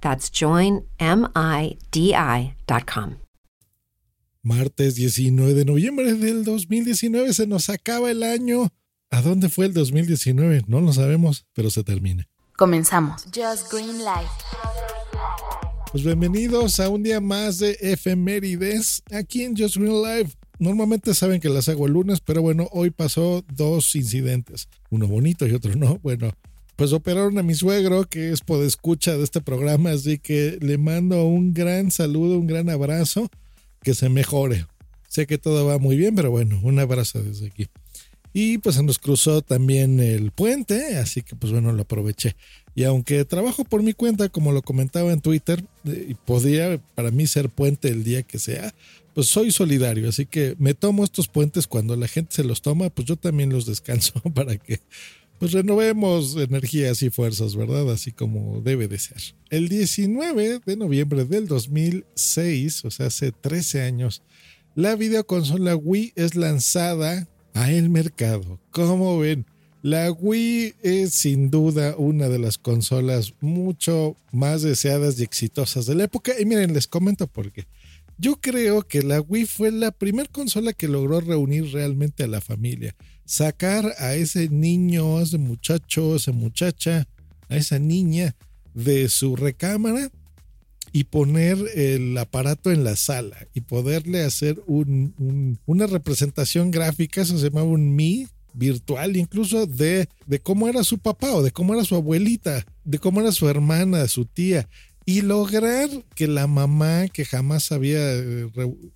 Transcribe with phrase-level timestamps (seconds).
[0.00, 0.90] That's joinmidi.com.
[4.42, 8.68] Martes 19 de noviembre del 2019 se nos acaba el año.
[9.10, 10.62] ¿A dónde fue el 2019?
[10.66, 12.26] No lo sabemos, pero se termina.
[12.56, 13.24] Comenzamos.
[13.24, 14.30] Just Green Life.
[15.90, 20.36] Pues bienvenidos a un día más de efemérides aquí en Just Green Life.
[20.60, 24.68] Normalmente saben que las hago el lunes, pero bueno, hoy pasó dos incidentes.
[24.90, 25.98] Uno bonito y otro no.
[25.98, 26.32] Bueno,
[26.80, 30.78] pues operaron a mi suegro, que es por escucha de este programa, así que le
[30.78, 33.28] mando un gran saludo, un gran abrazo
[33.82, 34.64] que se mejore.
[35.06, 37.66] Sé que todo va muy bien, pero bueno, un abrazo desde aquí.
[38.32, 42.34] Y pues se nos cruzó también el puente, así que pues bueno, lo aproveché.
[42.74, 47.26] Y aunque trabajo por mi cuenta, como lo comentaba en Twitter, y podría para mí
[47.26, 48.72] ser puente el día que sea,
[49.12, 52.88] pues soy solidario, así que me tomo estos puentes cuando la gente se los toma,
[52.88, 54.80] pues yo también los descanso para que
[55.40, 57.90] pues renovemos energías y fuerzas, ¿verdad?
[57.90, 59.16] Así como debe de ser.
[59.48, 64.22] El 19 de noviembre del 2006, o sea, hace 13 años,
[64.74, 68.60] la videoconsola Wii es lanzada a el mercado.
[68.70, 69.46] ¿Cómo ven?
[69.80, 75.94] La Wii es sin duda una de las consolas mucho más deseadas y exitosas de
[75.94, 76.32] la época.
[76.38, 77.66] Y miren, les comento por qué.
[78.20, 82.42] Yo creo que la Wii fue la primera consola que logró reunir realmente a la
[82.42, 82.94] familia.
[83.24, 87.08] Sacar a ese niño, a ese muchacho, a esa muchacha,
[87.48, 88.36] a esa niña
[88.74, 90.10] de su recámara
[90.92, 97.48] y poner el aparato en la sala y poderle hacer una representación gráfica, eso se
[97.48, 101.84] llamaba un Mi virtual, incluso de, de cómo era su papá o de cómo era
[101.84, 104.68] su abuelita, de cómo era su hermana, su tía
[105.06, 108.48] y lograr que la mamá que jamás había eh,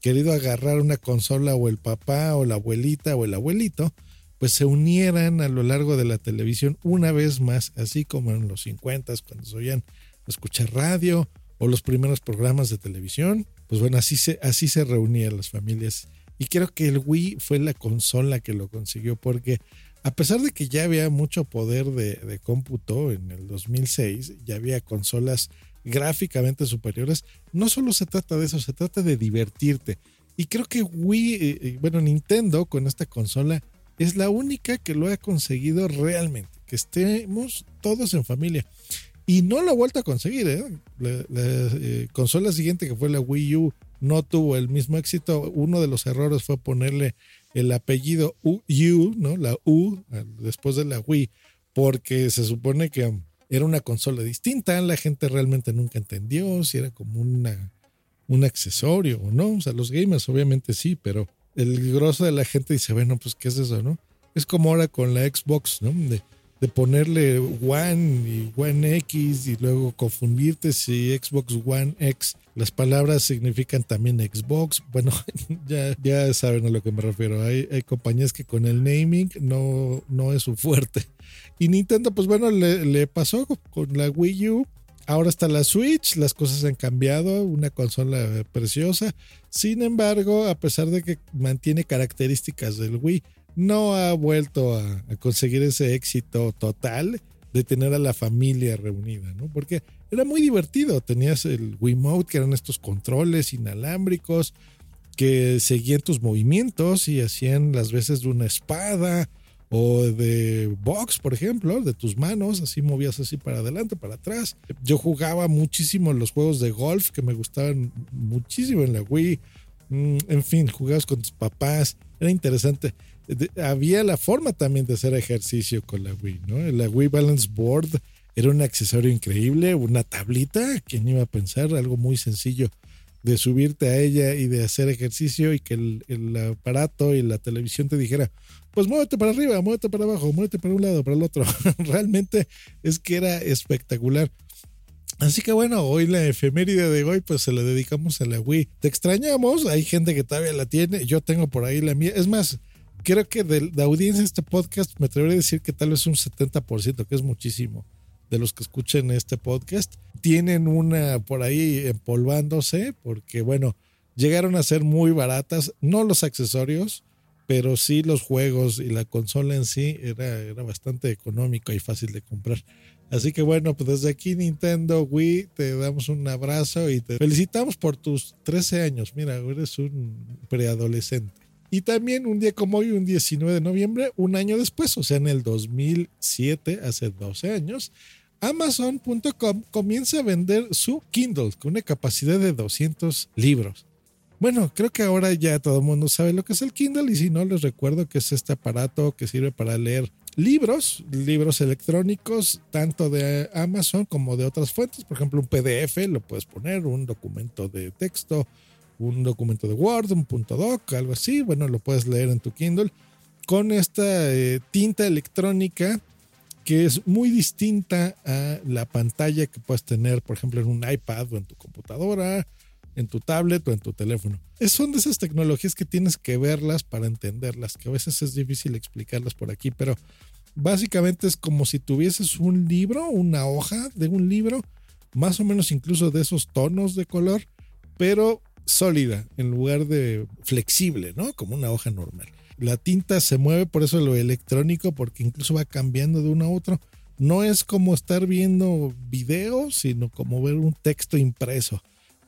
[0.00, 3.92] querido agarrar una consola o el papá o la abuelita o el abuelito,
[4.38, 8.48] pues se unieran a lo largo de la televisión una vez más, así como en
[8.48, 9.84] los 50 cuando se oían
[10.26, 11.28] escuchar radio
[11.58, 16.08] o los primeros programas de televisión, pues bueno, así se, así se reunían las familias.
[16.38, 19.58] Y creo que el Wii fue la consola que lo consiguió, porque
[20.04, 24.54] a pesar de que ya había mucho poder de, de cómputo en el 2006, ya
[24.54, 25.50] había consolas
[25.88, 29.98] gráficamente superiores, no solo se trata de eso, se trata de divertirte.
[30.36, 33.62] Y creo que Wii, eh, eh, bueno, Nintendo con esta consola
[33.98, 38.64] es la única que lo ha conseguido realmente, que estemos todos en familia.
[39.26, 40.48] Y no lo ha vuelto a conseguir.
[40.48, 40.64] ¿eh?
[41.00, 45.50] La, consola siguiente, que fue la Wii U, no tuvo el mismo éxito.
[45.50, 47.14] Uno de los errores fue ponerle
[47.52, 48.62] el apellido U,
[49.16, 49.36] ¿no?
[49.36, 49.98] La U,
[50.38, 51.30] después de la Wii,
[51.74, 54.80] porque se supone que era una consola distinta.
[54.80, 57.72] La gente realmente nunca entendió si era como una,
[58.26, 59.54] un accesorio o no.
[59.54, 63.34] O sea, los gamers obviamente sí, pero el grosso de la gente dice, bueno, pues
[63.34, 63.98] ¿qué es eso, no?
[64.34, 65.92] Es como ahora con la Xbox, ¿no?
[65.92, 66.22] De,
[66.60, 73.22] de ponerle One y One X y luego confundirte si Xbox One X, las palabras
[73.22, 74.82] significan también Xbox.
[74.92, 75.12] Bueno,
[75.66, 77.42] ya, ya saben a lo que me refiero.
[77.42, 81.04] Hay, hay compañías que con el naming no, no es su fuerte.
[81.58, 84.66] Y Nintendo, pues bueno, le, le pasó con la Wii U
[85.08, 89.14] Ahora está la Switch, las cosas han cambiado, una consola preciosa.
[89.48, 93.22] Sin embargo, a pesar de que mantiene características del Wii,
[93.58, 97.20] no ha vuelto a, conseguir ese éxito total
[97.52, 99.48] de tener a la familia reunida, ¿no?
[99.48, 99.82] Porque
[100.12, 101.00] era muy divertido.
[101.00, 104.54] Tenías el Wiimote, que eran estos controles inalámbricos
[105.16, 109.28] que seguían tus movimientos y hacían las veces de una espada
[109.70, 114.56] o de box, por ejemplo, de tus manos, así movías así para adelante, para atrás.
[114.84, 119.40] Yo jugaba muchísimo los juegos de golf que me gustaban muchísimo en la Wii.
[119.88, 122.94] Mm, en fin, jugabas con tus papás, era interesante.
[123.62, 126.58] Había la forma también de hacer ejercicio con la Wii, ¿no?
[126.72, 127.88] La Wii Balance Board
[128.36, 131.74] era un accesorio increíble, una tablita, ¿quién iba a pensar?
[131.74, 132.70] Algo muy sencillo
[133.22, 137.88] de subirte a ella y de hacer ejercicio y que el, aparato y la televisión
[137.88, 138.30] te dijera,
[138.70, 141.44] pues muévete para arriba, muévete para abajo, muévete para un lado, para el otro.
[141.78, 142.48] Realmente
[142.82, 144.30] es que era espectacular.
[145.18, 148.68] Así que bueno, hoy la efeméride de hoy pues se la dedicamos a la Wii.
[148.78, 152.12] Te extrañamos, hay gente que todavía la tiene, yo tengo por ahí la mía.
[152.14, 152.60] Es más,
[153.02, 156.06] creo que de la audiencia de este podcast me atrevería a decir que tal vez
[156.06, 157.84] un 70%, que es muchísimo,
[158.30, 163.76] de los que escuchen este podcast, tienen una por ahí empolvándose, porque bueno,
[164.14, 167.04] llegaron a ser muy baratas, no los accesorios,
[167.46, 172.12] pero sí los juegos y la consola en sí era, era bastante económico y fácil
[172.12, 172.62] de comprar.
[173.10, 177.78] Así que bueno, pues desde aquí Nintendo Wii te damos un abrazo y te felicitamos
[177.78, 179.14] por tus 13 años.
[179.16, 181.32] Mira, eres un preadolescente.
[181.70, 185.18] Y también un día como hoy, un 19 de noviembre, un año después, o sea,
[185.18, 187.92] en el 2007, hace 12 años,
[188.40, 193.84] Amazon.com comienza a vender su Kindle con una capacidad de 200 libros.
[194.40, 197.16] Bueno, creo que ahora ya todo el mundo sabe lo que es el Kindle y
[197.16, 202.60] si no, les recuerdo que es este aparato que sirve para leer libros, libros electrónicos,
[202.70, 205.04] tanto de Amazon como de otras fuentes.
[205.04, 208.46] Por ejemplo, un PDF lo puedes poner, un documento de texto,
[208.98, 211.42] un documento de Word, un punto doc, algo así.
[211.42, 212.92] Bueno, lo puedes leer en tu Kindle
[213.46, 216.00] con esta eh, tinta electrónica
[216.64, 221.32] que es muy distinta a la pantalla que puedes tener, por ejemplo, en un iPad
[221.32, 222.46] o en tu computadora
[222.98, 224.40] en tu tablet o en tu teléfono.
[224.58, 228.34] Es, son de esas tecnologías que tienes que verlas para entenderlas, que a veces es
[228.34, 229.94] difícil explicarlas por aquí, pero
[230.56, 234.62] básicamente es como si tuvieses un libro, una hoja de un libro,
[235.14, 237.42] más o menos incluso de esos tonos de color,
[237.96, 241.32] pero sólida en lugar de flexible, ¿no?
[241.32, 242.28] Como una hoja normal.
[242.58, 246.50] La tinta se mueve, por eso lo electrónico, porque incluso va cambiando de uno a
[246.50, 246.80] otro.
[247.18, 251.82] No es como estar viendo videos, sino como ver un texto impreso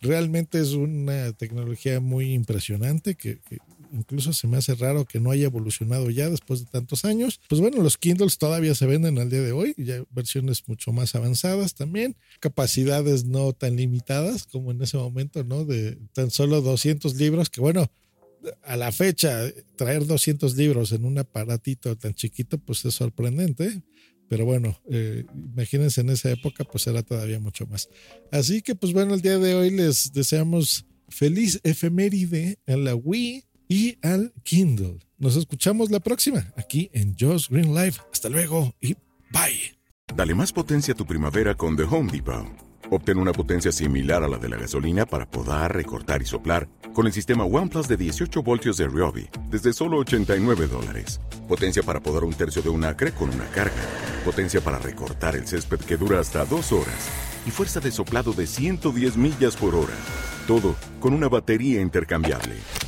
[0.00, 3.38] realmente es una tecnología muy impresionante que,
[3.96, 7.40] incluso se me hace raro que no haya evolucionado ya después de tantos años.
[7.48, 11.14] Pues bueno, los Kindles todavía se venden al día de hoy, ya versiones mucho más
[11.14, 15.64] avanzadas también, capacidades no tan limitadas como en ese momento, ¿no?
[15.64, 17.90] De tan solo 200 libros, que bueno,
[18.62, 23.82] a la fecha traer 200 libros en un aparatito tan chiquito, pues es sorprendente.
[24.28, 27.88] Pero bueno, eh, imagínense en esa época, pues era todavía mucho más.
[28.32, 33.44] Así que, pues bueno, el día de hoy les deseamos feliz efeméride a la Wii
[33.68, 34.98] y al Kindle.
[35.18, 38.00] Nos escuchamos la próxima aquí en Joe's Green Life.
[38.12, 38.94] Hasta luego y
[39.32, 39.76] bye.
[40.14, 42.46] Dale más potencia a tu primavera con The Home Depot.
[42.90, 47.06] Obtén una potencia similar a la de la gasolina para podar, recortar y soplar con
[47.06, 51.20] el sistema OnePlus de 18 voltios de Ryobi desde solo 89 dólares.
[51.48, 53.74] Potencia para podar un tercio de un acre con una carga.
[54.24, 57.08] Potencia para recortar el césped que dura hasta dos horas.
[57.46, 59.94] Y fuerza de soplado de 110 millas por hora.
[60.46, 62.54] Todo con una batería intercambiable.